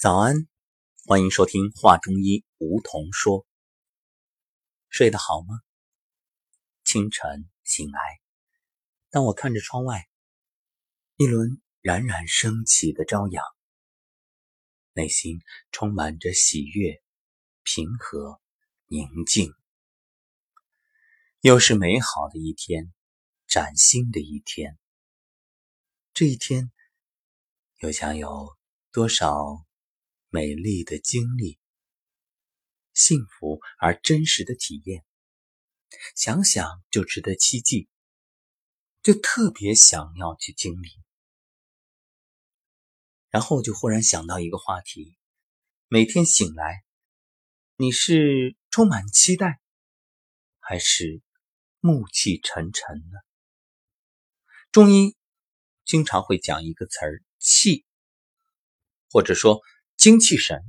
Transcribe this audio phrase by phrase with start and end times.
[0.00, 0.46] 早安，
[1.06, 3.44] 欢迎收听画中医梧桐说。
[4.88, 5.58] 睡得好吗？
[6.84, 8.00] 清晨醒来，
[9.10, 10.08] 当我看着窗外，
[11.16, 13.44] 一轮冉冉升起的朝阳，
[14.92, 15.40] 内心
[15.72, 17.02] 充满着喜悦、
[17.64, 18.40] 平和、
[18.86, 19.52] 宁静。
[21.40, 22.92] 又是美好的一天，
[23.48, 24.78] 崭新的一天。
[26.14, 26.70] 这一天，
[27.80, 28.56] 又将有
[28.92, 29.64] 多少？
[30.38, 31.58] 美丽的经历，
[32.94, 35.04] 幸福而真实的体验，
[36.14, 37.88] 想想就值得期冀，
[39.02, 40.90] 就特别想要去经历。
[43.30, 45.18] 然后就忽然想到一个话题：
[45.88, 46.84] 每天醒来，
[47.74, 49.60] 你是充满期待，
[50.60, 51.20] 还是
[51.80, 53.18] 暮气沉沉呢？
[54.70, 55.16] 中医
[55.84, 57.84] 经常会讲一个词儿“气”，
[59.10, 59.60] 或者说。
[59.98, 60.62] 精气神，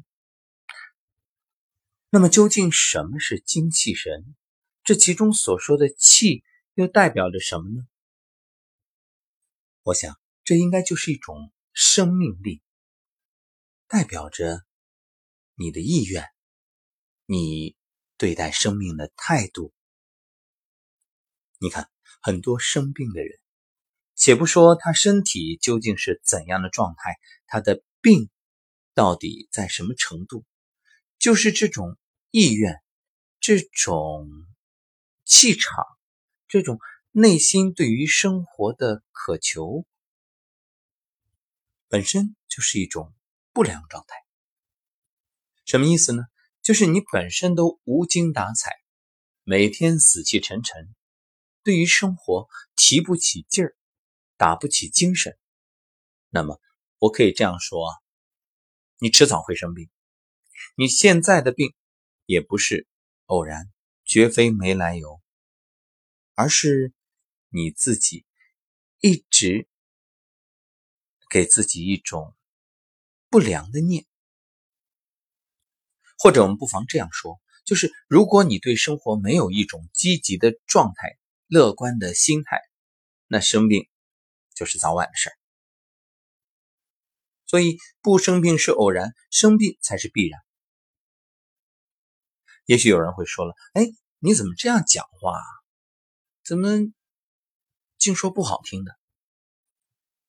[2.09, 4.35] 那么究竟什么是精气神？
[4.83, 7.88] 这其中所说的气又代表着什么呢？
[9.83, 12.63] 我想，这应该就是一种生命力，
[13.88, 14.66] 代表着
[15.53, 16.25] 你的意愿，
[17.27, 17.75] 你
[18.17, 19.72] 对待生命的态度。
[21.59, 21.88] 你看，
[22.19, 23.39] 很多生病的人，
[24.16, 28.31] 且不说他身体究竟是怎样的状态，他的病。
[28.93, 30.45] 到底在什么程度？
[31.17, 31.97] 就是这种
[32.31, 32.81] 意愿、
[33.39, 34.29] 这种
[35.25, 35.83] 气场、
[36.47, 36.79] 这种
[37.11, 39.85] 内心对于生活的渴求，
[41.87, 43.13] 本身就是一种
[43.51, 44.15] 不良状态。
[45.65, 46.23] 什么意思呢？
[46.61, 48.71] 就是你本身都无精打采，
[49.43, 50.93] 每天死气沉沉，
[51.63, 53.75] 对于生活提不起劲儿，
[54.37, 55.37] 打不起精神。
[56.29, 56.61] 那么，
[56.97, 57.95] 我可以这样说啊。
[59.02, 59.89] 你迟早会生病，
[60.75, 61.73] 你现在的病
[62.25, 62.86] 也不是
[63.28, 63.72] 偶然，
[64.03, 65.22] 绝非没来由，
[66.36, 66.91] 而是
[67.47, 68.25] 你自己
[69.00, 69.69] 一直
[71.29, 72.35] 给自己一种
[73.29, 74.06] 不良的念，
[76.18, 82.59] 或者我们不妨这样说，就是如果你对生活没有一种积极的状态、乐观的心态，
[83.28, 83.88] 那生病
[84.53, 85.38] 就是早晚的事儿。
[87.49, 90.39] 所以不生病是偶然，生病才是必然。
[92.67, 93.87] 也许有人会说了：“哎，
[94.19, 95.41] 你怎么这样讲话？
[96.43, 96.77] 怎么
[97.97, 98.95] 净说不好听的？”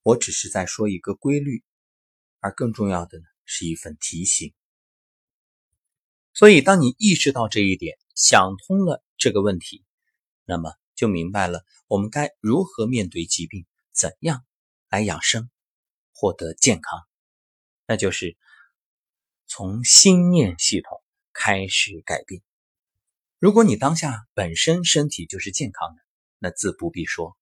[0.01, 1.63] 我只是在说一个规律，
[2.39, 4.55] 而更重要的呢，是一份提醒。
[6.33, 9.85] 所以，当你意识到这一点，想通了这个问题，
[10.47, 14.43] 那么就明白了我们该如何面对疾病，怎样
[14.89, 15.51] 来养生，
[16.15, 17.10] 获得健康。
[17.91, 18.37] 那就是
[19.49, 21.03] 从心念系统
[21.33, 22.41] 开始改变。
[23.41, 26.03] 如果你当下本身身体就是健康的，
[26.39, 27.37] 那自不必说。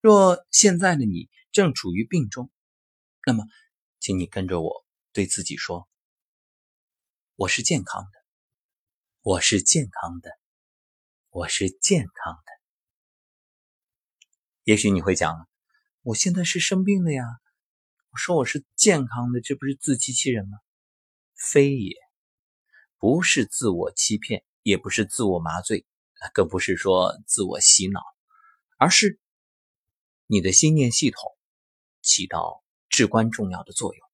[0.00, 2.48] 若现在的你正处于病中，
[3.26, 3.44] 那么，
[3.98, 5.88] 请你跟着我对自己说
[7.34, 8.10] ：“我是健康的，
[9.22, 10.30] 我是健康的，
[11.30, 12.52] 我是健康的。”
[14.62, 15.48] 也许你会讲
[16.02, 17.24] ：“我现在是生病了呀。”
[18.12, 20.58] 我说我是健康的，这不是自欺欺人吗？
[21.34, 21.96] 非也，
[22.98, 25.86] 不是自我欺骗，也不是自我麻醉，
[26.34, 28.02] 更不是说自我洗脑，
[28.76, 29.18] 而是
[30.26, 31.22] 你的心念系统
[32.02, 34.06] 起到至关重要的作用。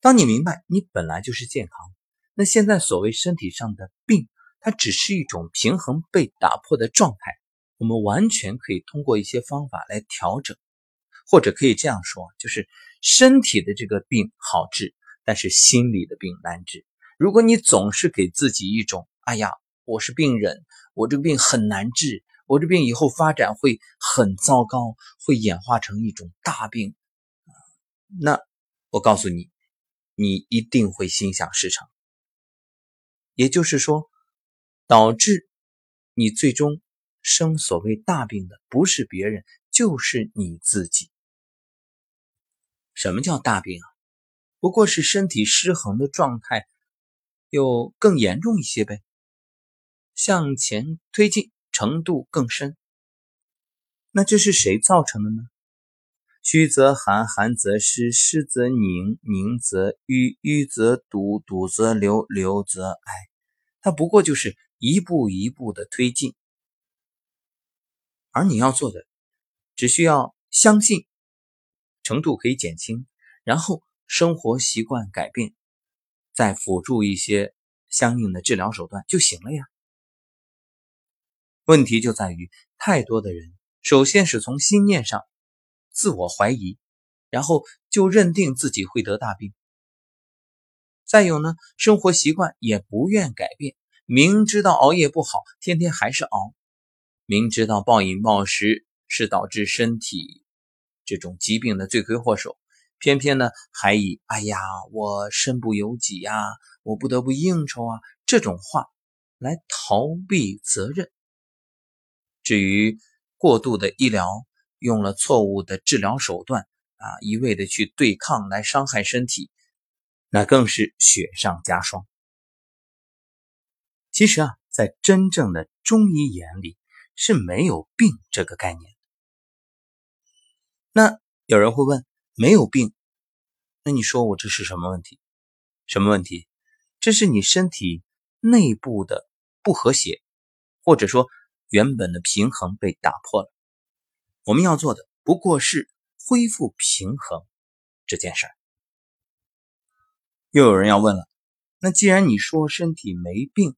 [0.00, 1.94] 当你明白你本来就是健康，
[2.32, 4.26] 那现在所谓身体上的病，
[4.60, 7.38] 它只是一种平衡被打破的状态，
[7.76, 10.56] 我们完全可以通过一些方法来调整。
[11.30, 12.66] 或者可以这样说，就是
[13.02, 14.94] 身体的这个病好治，
[15.24, 16.86] 但是心理的病难治。
[17.18, 19.50] 如果你总是给自己一种“哎呀，
[19.84, 24.96] 我是病人，我这个病很难治，我这病以后发展会很糟糕，
[25.26, 26.94] 会演化成一种大病”，
[28.20, 28.40] 那
[28.88, 29.50] 我告诉你，
[30.14, 31.86] 你一定会心想事成。
[33.34, 34.08] 也就是说，
[34.86, 35.46] 导致
[36.14, 36.80] 你最终
[37.20, 41.10] 生所谓大病的，不是别人，就是你自己。
[42.98, 43.86] 什么叫大病啊？
[44.58, 46.66] 不过是身体失衡的状态，
[47.48, 49.04] 又更严重一些呗。
[50.16, 52.76] 向前推进程度更深，
[54.10, 55.44] 那这是谁造成的呢？
[56.42, 63.12] 虚则寒，寒则湿，湿则凝，凝则瘀，瘀则堵，堵则流，流则哀。
[63.80, 66.34] 它不过就是一步一步的推进，
[68.32, 69.06] 而你要做的，
[69.76, 71.06] 只需要相信。
[72.08, 73.04] 程度可以减轻，
[73.44, 75.52] 然后生活习惯改变，
[76.32, 77.54] 再辅助一些
[77.90, 79.64] 相应的治疗手段就行了呀。
[81.66, 83.52] 问题就在于，太多的人
[83.82, 85.22] 首先是从心念上
[85.90, 86.78] 自我怀疑，
[87.28, 89.52] 然后就认定自己会得大病。
[91.04, 93.76] 再有呢，生活习惯也不愿改变，
[94.06, 96.54] 明知道熬夜不好，天天还是熬；
[97.26, 100.42] 明知道暴饮暴食是导致身体
[101.08, 102.58] 这种疾病的罪魁祸首，
[102.98, 104.58] 偏偏呢还以“哎呀，
[104.92, 106.44] 我身不由己呀，
[106.82, 108.84] 我不得不应酬啊”这种话
[109.38, 111.10] 来逃避责任。
[112.42, 112.98] 至于
[113.38, 114.28] 过度的医疗，
[114.78, 116.68] 用了错误的治疗手段
[116.98, 119.50] 啊，一味的去对抗来伤害身体，
[120.28, 122.06] 那更是雪上加霜。
[124.12, 126.76] 其实啊，在真正的中医眼里
[127.14, 128.97] 是没有病这个概念。
[130.98, 132.04] 那有人会问，
[132.34, 132.92] 没有病，
[133.84, 135.20] 那你说我这是什么问题？
[135.86, 136.48] 什么问题？
[136.98, 138.02] 这是你身体
[138.40, 139.28] 内部的
[139.62, 140.20] 不和谐，
[140.82, 141.28] 或者说。
[141.70, 143.52] 原本的平衡被打破了，
[144.44, 145.90] 我们要做的不过是
[146.26, 147.42] 恢复平衡
[148.06, 148.52] 这件事儿。
[150.50, 151.28] 又有人要问了，
[151.78, 153.76] 那既然你说身体没病，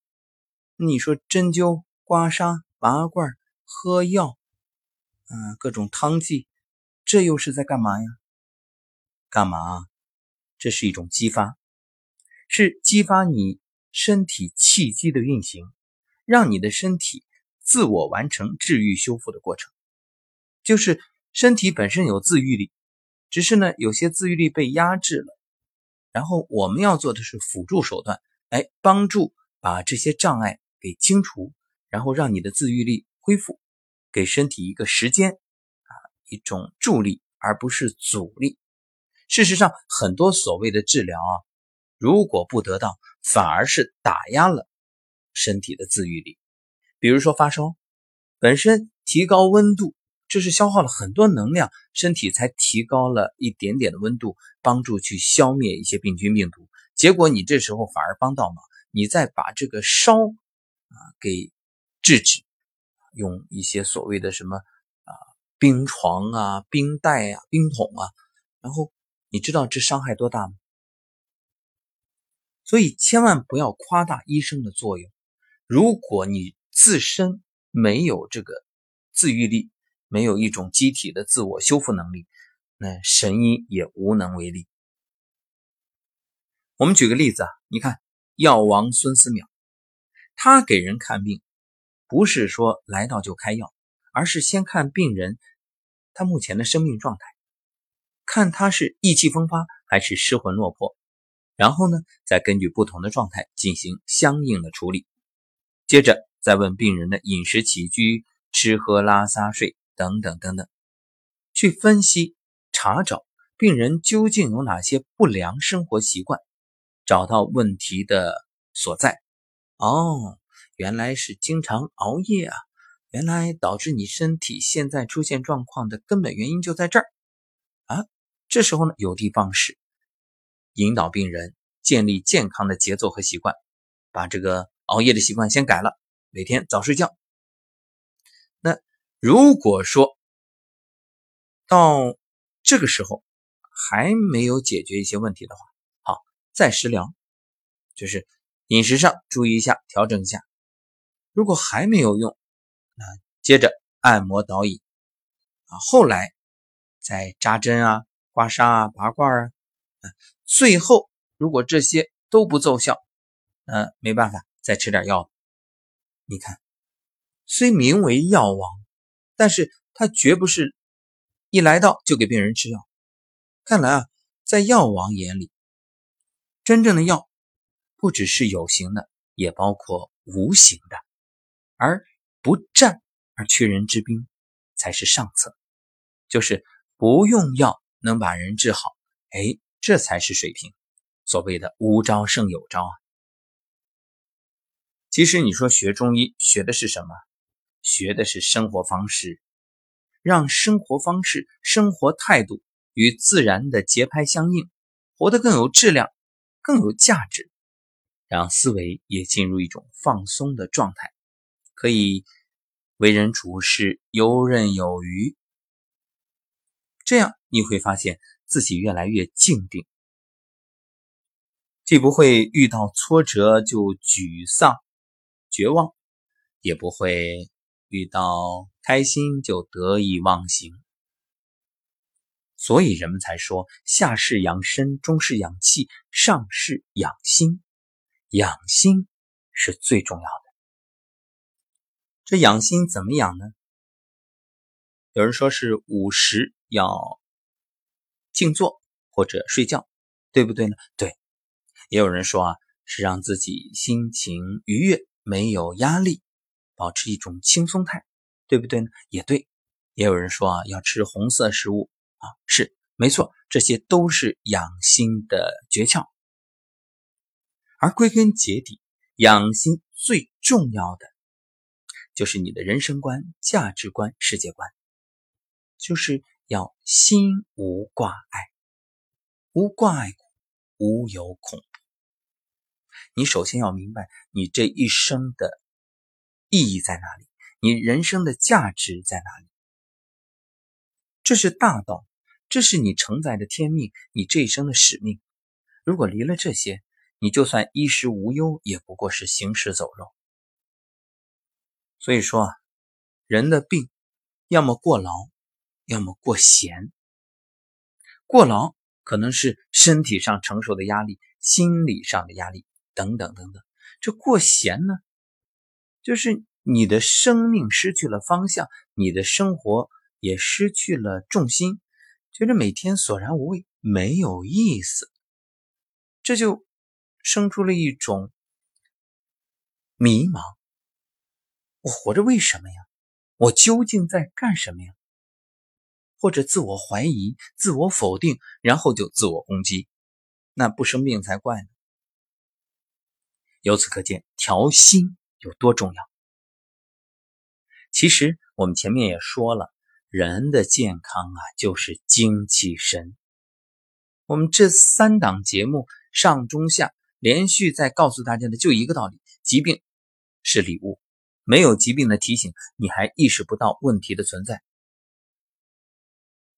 [0.77, 4.39] 你说针灸、刮痧、拔罐、喝药，
[5.27, 6.47] 嗯，各种汤剂，
[7.11, 8.07] 这又是在干嘛呀？
[9.31, 9.89] 干嘛？
[10.59, 11.59] 这是一种激发，
[12.47, 13.59] 是激发你
[13.91, 15.65] 身体气机的运行，
[16.25, 17.25] 让你的身体。
[17.59, 19.73] 自我完成治愈修复的过程，
[20.63, 21.03] 就是
[21.33, 22.71] 身体本身有自愈力，
[23.29, 25.37] 只是呢有些自愈力被压制了，
[26.13, 28.21] 然后我们要做的是辅助手段，
[28.51, 31.53] 哎，帮助把这些障碍给清除，
[31.89, 33.59] 然后让你的自愈力恢复，
[34.13, 35.41] 给身体一个时间
[36.31, 38.57] 一种助力，而不是阻力。
[39.29, 41.35] 事实上，很多所谓的治疗啊，
[41.99, 44.67] 如果不得到，反而是打压了
[45.35, 46.39] 身体的自愈力。
[46.99, 47.77] 比如说发烧，
[48.39, 49.95] 本身提高温度，
[50.29, 56.69] 这是消耗了很多能量，身体才提高了一点点的温度，帮助去消灭一些病菌病毒。
[56.95, 58.57] 结果你这时候反而帮倒忙，
[58.91, 61.53] 你再把这个烧啊给
[62.03, 62.43] 制止，
[63.13, 64.61] 用一些所谓的什么
[65.61, 68.11] 冰床啊、冰袋啊、冰桶啊，
[68.61, 68.91] 然后
[69.29, 70.55] 你知道这伤害多大吗？
[72.65, 75.09] 所以千万不要夸大医生的作用，
[75.69, 76.57] 如果你。
[76.73, 77.43] 自身
[77.73, 78.55] 没有这个
[79.13, 79.71] 自愈力，
[80.07, 82.27] 没有一种机体的自我修复能力，
[82.79, 84.67] 那神医也无能为力。
[86.77, 88.01] 我们举个例子啊，你看
[88.37, 89.47] 药王孙思邈，
[90.37, 91.43] 他给人看病，
[92.07, 93.75] 不是说来到就开药，
[94.13, 95.39] 而是先看病人
[96.15, 97.21] 他目前的生命状态，
[98.27, 100.97] 看他是意气风发还是失魂落魄，
[101.57, 105.07] 然后呢，再根据不同的状态进行相应的处理，
[105.87, 106.29] 接着。
[106.43, 110.67] 再问病人的饮食起居、吃喝拉撒睡等等等等，
[111.53, 112.35] 去分析
[112.73, 113.27] 查找
[113.59, 116.41] 病人究竟有哪些不良生活习惯，
[117.05, 119.21] 找到问题的所在。
[119.77, 120.39] 哦，
[120.77, 122.57] 原来是经常熬夜啊！
[123.11, 127.07] 原来导致你身体现在出现状况的根本原因就在这儿
[127.87, 128.07] 啊！
[128.49, 129.77] 这时候呢，有的放矢，
[130.75, 133.57] 引导病人建立健康的节奏和习惯，
[134.13, 135.99] 把这个熬夜的习惯先改了。
[136.31, 137.17] 每天早睡觉。
[138.61, 138.79] 那
[139.19, 140.17] 如果说
[141.67, 142.17] 到
[142.63, 143.25] 这个时候
[143.73, 145.65] 还没有解决一些问题的话，
[146.03, 146.21] 好，
[146.53, 147.13] 再食疗，
[147.97, 148.29] 就是
[148.69, 150.41] 饮食上注意一下，调整一下。
[151.33, 152.37] 如果还没有用，
[153.01, 153.07] 那
[153.41, 154.79] 接着按摩导引
[155.69, 156.35] 啊，后来
[156.99, 160.05] 再扎针啊、刮痧啊、拔罐啊，
[160.45, 162.99] 最后如果这些都不奏效，
[163.65, 165.31] 嗯没办法，再吃点药。
[166.27, 166.61] 你看，
[167.47, 168.71] 虽名为药王，
[169.35, 170.75] 但是他绝不是
[171.49, 172.87] 一来到就给病人吃药。
[173.65, 174.07] 看来啊，
[174.45, 175.51] 在药王眼里，
[176.65, 177.31] 真正的药
[177.97, 180.99] 不只是有形的，也包括无形的，
[181.77, 182.05] 而
[182.43, 183.03] 不战
[183.35, 184.27] 而屈人之兵
[184.75, 185.57] 才是上策。
[186.29, 186.65] 就是
[186.97, 188.81] 不用药能把人治好，
[189.31, 190.73] 哎，这才是水平。
[191.25, 192.93] 所谓的无招胜有招啊。
[195.11, 197.09] 其实你说学中医学的是什么？
[197.83, 199.41] 学的是生活方式，
[200.23, 204.71] 让生活方式、生活态度与自然的节拍相应，
[205.17, 206.09] 活得更有质量、
[206.61, 207.51] 更有价值，
[208.29, 211.11] 让思维也进入一种放松的状态，
[211.81, 212.27] 可以
[212.99, 215.35] 为人处事游刃有余。
[217.07, 219.87] 这样你会发现自己越来越静定，
[221.87, 224.77] 既不会遇到挫折就沮丧、
[225.49, 225.95] 绝望，
[226.61, 227.49] 也不会
[227.89, 230.75] 遇到开心就得意忘形。
[232.59, 237.63] 所以人们才说：下是养身，中是养气，上是养心。
[238.29, 239.09] 养心
[239.51, 240.50] 是最重要的。
[242.31, 243.45] 这养心怎么养呢？
[245.15, 247.21] 有人说是午时要
[248.33, 249.89] 静坐或者睡觉，
[250.31, 250.77] 对不对呢？
[250.97, 251.19] 对。
[251.89, 256.23] 也有人说啊，是让自己心情愉悦，没有压力，
[256.77, 258.05] 保持一种轻松态，
[258.47, 258.87] 对不对呢？
[259.09, 259.49] 也对。
[259.95, 266.07] 也有人说啊，要吃红色食物啊，是没错，这些都是养心的诀窍。
[267.81, 268.81] 而归根结底，
[269.17, 271.10] 养心最重要的
[272.21, 274.69] 就是你的人生观、价值观、世界观，
[275.79, 278.41] 就是要心无挂碍，
[279.53, 280.13] 无挂碍，
[280.77, 281.65] 无有恐怖。
[283.15, 285.63] 你首先要明白你这一生的
[286.51, 287.27] 意义在哪里，
[287.59, 289.49] 你人生的价值在哪里。
[291.23, 292.05] 这是大道，
[292.51, 295.23] 这是你承载的天命，你这一生的使命。
[295.85, 296.83] 如果离了这些，
[297.19, 300.13] 你就算衣食无忧，也不过是行尸走肉。
[302.01, 302.55] 所以说啊，
[303.29, 303.89] 人的病，
[304.49, 305.13] 要么过劳，
[305.87, 306.91] 要么过闲。
[308.27, 312.67] 过劳可能是身体上承受的压力，心理上的压力。
[312.93, 313.63] 等等等等，
[314.01, 314.95] 这过闲呢，
[316.03, 319.89] 就是你的生命失去了方向，你的生活
[320.19, 321.81] 也失去了重心，
[322.33, 325.11] 觉得每天索然无味，没有意思，
[326.23, 326.67] 这就
[327.23, 328.31] 生出了一种
[329.97, 330.60] 迷茫。
[331.81, 332.75] 我活着为什么呀？
[333.37, 334.93] 我究竟在干什么呀？
[336.19, 339.89] 或者自我怀疑、自我否定，然后就自我攻击，
[340.53, 341.69] 那不生病才怪呢。
[343.63, 346.03] 由此可见，调心有多重要。
[347.91, 349.73] 其实我们前面也说了，
[350.11, 353.17] 人的健康啊，就是精气神。
[354.27, 359.83] 我们这三档节目上中下连续在告诉大家的就一个道理：疾病
[360.43, 361.01] 是礼物，
[361.45, 364.63] 没有疾病的提醒，你还意识不到问题的存在。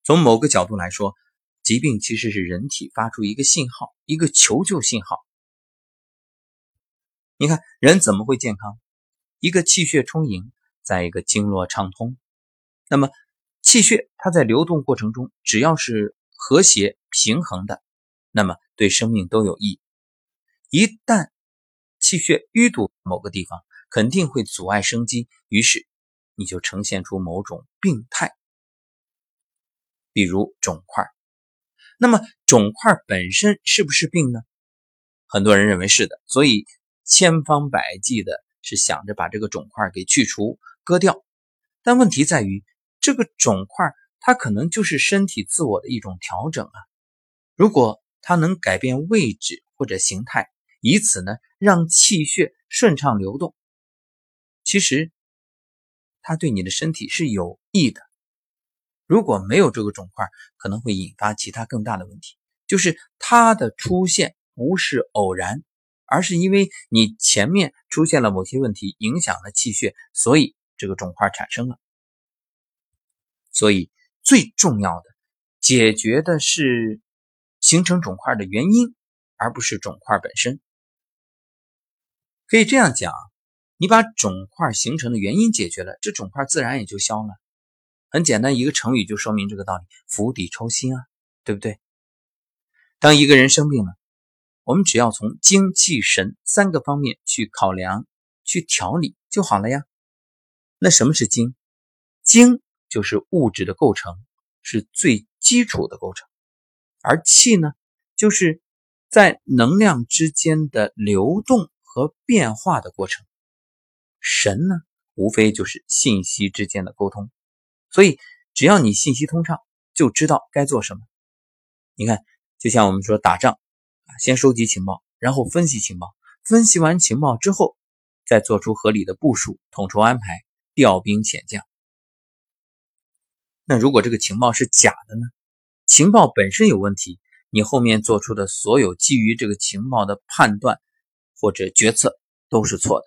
[0.05, 1.15] 从某个角度来说，
[1.63, 5.17] 疾病其实是人体发出一个信号，一个求救信号。
[7.37, 8.79] 你看人怎么会健康？
[9.39, 12.17] 一个气血充盈，在一个经络畅通。
[12.89, 13.11] 那么
[13.63, 17.83] 气血它在流动过程中，只要是和谐平衡的，
[18.31, 19.81] 那么对生命都有益。
[20.69, 21.31] 一旦
[21.99, 25.87] 气血淤堵某个地方，肯定会阻碍生机，于是
[26.35, 28.33] 你就呈现出某种病态，
[30.13, 31.05] 比如肿块。
[31.99, 34.41] 那么肿块本身是不是病呢？
[35.27, 36.67] 很多人认为是的，所以。
[37.05, 41.25] 千方百计的是想着把这个肿块给去除、割掉，
[41.83, 42.63] 但问题在于，
[43.01, 46.79] 这个肿块它可能就是身体自我的一种调整啊。
[47.57, 50.49] 如果它能改变位置或者形态，
[50.81, 53.53] 以此呢让气血顺畅流动，
[54.73, 55.13] 其实
[56.23, 58.01] 它对你的身体是有益的。
[59.05, 60.25] 如果没有这个肿块，
[60.57, 65.63] 可能会引发其他更大的问题，就是它的出现不是偶然。
[66.07, 71.79] 而是因为你前面出现了某些问题，影响了气血，所以这个肿块产生了。
[73.51, 73.91] 所以
[74.23, 75.05] 最重要的
[75.61, 76.99] 解决的是
[77.61, 78.95] 形成肿块的原因，
[79.37, 80.63] 而不是肿块本身。
[82.47, 83.13] 可以这样讲，
[83.83, 87.35] 你把肿块形成的原因解决了，这肿块自然也就消了。
[88.11, 91.03] 很简单，一个成语就说明这个道理：釜底抽薪啊，
[91.43, 91.81] 对不对？
[93.01, 93.93] 当一个人生病了。
[94.63, 98.07] 我们只要从精气神三个方面去考量、
[98.45, 99.83] 去调理就好了呀。
[100.79, 101.57] 那什么是精？
[102.23, 104.15] 精就是物质的构成，
[104.63, 106.29] 是最基础的构成。
[107.01, 107.73] 而气呢，
[108.15, 108.63] 就是
[109.11, 113.27] 在能量之间的流动和变化的过程。
[114.23, 114.77] 神呢，
[115.15, 117.31] 无非就是信息之间的沟通。
[117.91, 118.19] 所以，
[118.55, 119.59] 只要你信息通畅，
[119.93, 121.01] 就知道该做什么。
[121.95, 122.25] 你看，
[122.59, 123.59] 就像我们说打仗。
[124.19, 126.15] 先收集情报，然后分析情报。
[126.45, 127.77] 分析完情报之后，
[128.27, 130.43] 再做出合理的部署、统筹安排、
[130.75, 131.63] 调兵遣将。
[133.65, 135.27] 那如果这个情报是假的呢？
[135.87, 140.81] 情报本身有问题，你后面做出的所有基于这个情报的判断
[141.41, 143.07] 或者决策都是错的。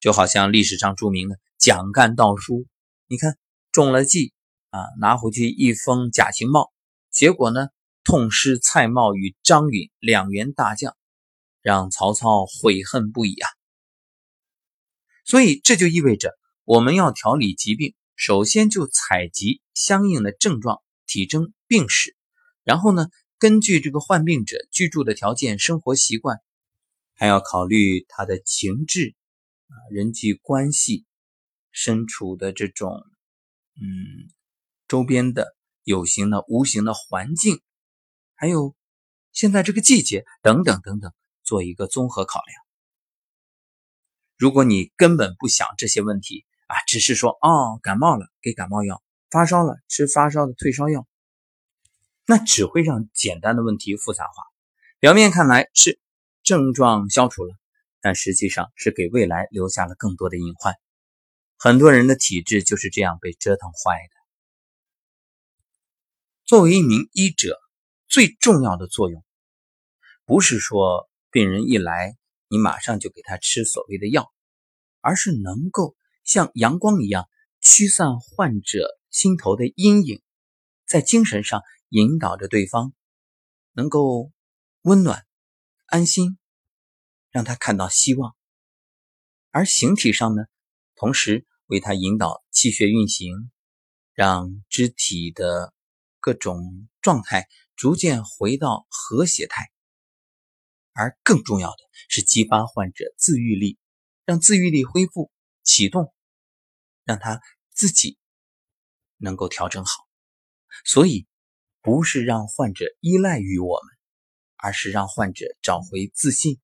[0.00, 2.66] 就好像历史上著名的蒋干盗书，
[3.06, 3.36] 你看
[3.70, 4.32] 中了计
[4.70, 6.72] 啊，拿回去一封假情报，
[7.10, 7.68] 结果呢？
[8.02, 10.96] 痛失蔡瑁与张允两员大将，
[11.60, 13.48] 让曹操悔恨不已啊！
[15.26, 16.32] 所以这就意味着，
[16.64, 22.16] 我们要调理疾病，首先就采集相应的症状、体征、病史，
[22.64, 26.38] 然后呢，根据这个患病者居住的条件、生活习惯，
[27.14, 29.14] 还要考虑他的情志
[29.90, 31.04] 人际关系、
[31.70, 33.04] 身处的这种
[33.76, 34.30] 嗯
[34.88, 37.60] 周边的有形的、无形的环境。
[38.34, 38.74] 还有，
[39.32, 41.12] 现在这个季节等等等等，
[41.42, 42.62] 做一个综合考量。
[44.36, 51.06] 如果你根本不想这些问题啊，只是说哦感冒了给感冒药，发烧了吃发烧的退烧药，
[52.24, 54.44] 那只会让简单的问题复杂化。
[54.98, 56.00] 表面看来是
[56.42, 57.54] 症状消除了，
[58.00, 60.74] 但实际上是给未来留下了更多的隐患。
[61.56, 64.14] 很多人的体质就是这样被折腾坏的。
[66.44, 67.58] 作为一名医者。
[68.12, 69.24] 最重要的作用，
[70.24, 72.16] 不是说病人一来
[72.48, 74.32] 你马上就给他吃所谓的药，
[75.00, 77.28] 而是能够像阳光一样
[77.60, 80.20] 驱散患者心头的阴影，
[80.88, 82.92] 在精神上引导着对方，
[83.74, 84.32] 能够
[84.82, 85.24] 温暖、
[85.86, 86.36] 安心，
[87.30, 88.32] 让他看到希望；
[89.50, 90.42] 而形体上呢，
[90.94, 93.50] 同时为他引导气血运行，
[94.12, 95.72] 让肢体的
[96.20, 97.48] 各种状态。
[97.76, 99.72] 逐渐回到和谐态，
[100.92, 101.78] 而更重要的
[102.10, 103.78] 是激发患者自愈力，
[104.26, 105.32] 让自愈力恢复
[105.62, 106.12] 启动，
[107.04, 108.18] 让他自己
[109.16, 110.06] 能够调整好。
[110.84, 111.26] 所以，
[111.80, 113.98] 不是让患者依赖于我们，
[114.58, 116.60] 而是让患者找回自信，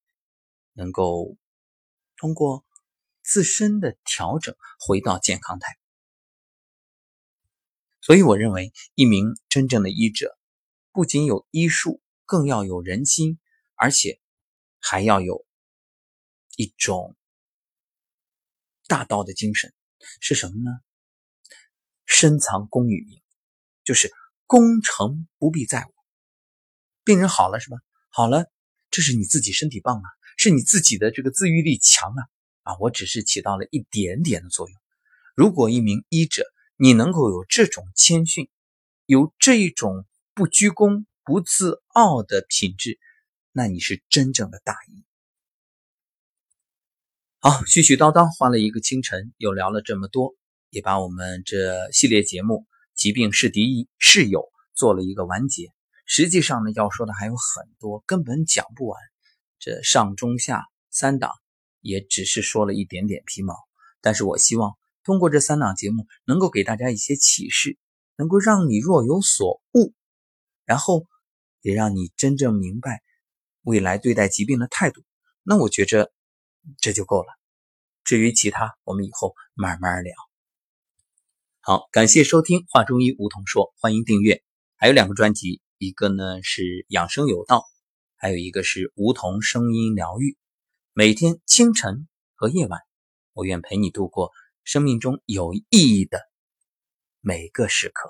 [0.76, 1.36] 能够
[2.16, 2.64] 通过
[3.22, 5.76] 自身的调整回到健康态。
[8.00, 10.38] 所以，我认为一名真正的医者。
[10.92, 13.38] 不仅有医术，更要有人心，
[13.74, 14.18] 而且
[14.78, 15.44] 还要有
[16.56, 17.14] 一种
[18.86, 19.74] 大道的精神，
[20.20, 20.70] 是什么呢？
[22.06, 23.20] 深藏功与名，
[23.84, 24.10] 就是
[24.46, 25.92] 功成不必在我。
[27.04, 27.76] 病人好了是吧？
[28.08, 28.50] 好了，
[28.90, 32.22] 这是你自己身体棒啊，是你自己的这个自愈力强啊
[32.62, 32.76] 啊！
[32.80, 34.78] 我只是起到了一点点的作用。
[35.34, 36.44] 如果一名医者，
[36.76, 38.48] 你能够有这种谦逊，
[39.06, 40.06] 有这一种。
[40.38, 42.98] 不居功、不自傲的品质，
[43.52, 45.02] 那你是真正的大医。
[47.38, 50.34] 好，絮絮叨叨花了一个清晨，又聊了这么多，
[50.68, 52.54] 也把我们这系列节目
[52.94, 54.40] 《疾病是敌意，是友》
[54.74, 55.72] 做了一个完结。
[56.04, 59.00] 实际上呢，要说的还有很多，根本讲不完。
[59.58, 61.32] 这上中下三档，
[61.80, 63.54] 也只是说了一点点皮毛。
[64.00, 67.78] 但是我希望通过这三档节目，能够给大家一些启示，
[68.16, 69.92] 能够让你若有所悟。
[70.64, 71.06] 然后
[71.60, 73.00] 也让你真正明白
[73.62, 75.04] 未来对待疾病的态度，
[75.44, 76.12] 那我觉着
[76.78, 77.28] 这就够了。
[78.02, 80.14] 至于其他，我们以后慢慢聊。
[81.60, 84.42] 好，感谢收听《话中医梧桐说》，欢迎订阅。
[84.76, 87.58] 还有两个专辑，一个呢是《养生有道》，
[88.18, 90.32] 还有一个是《梧桐声音疗愈》。
[90.94, 92.80] 每天清晨和夜晚，
[93.34, 94.32] 我愿陪你度过
[94.64, 96.20] 生命中有意义的
[97.20, 98.08] 每个时刻。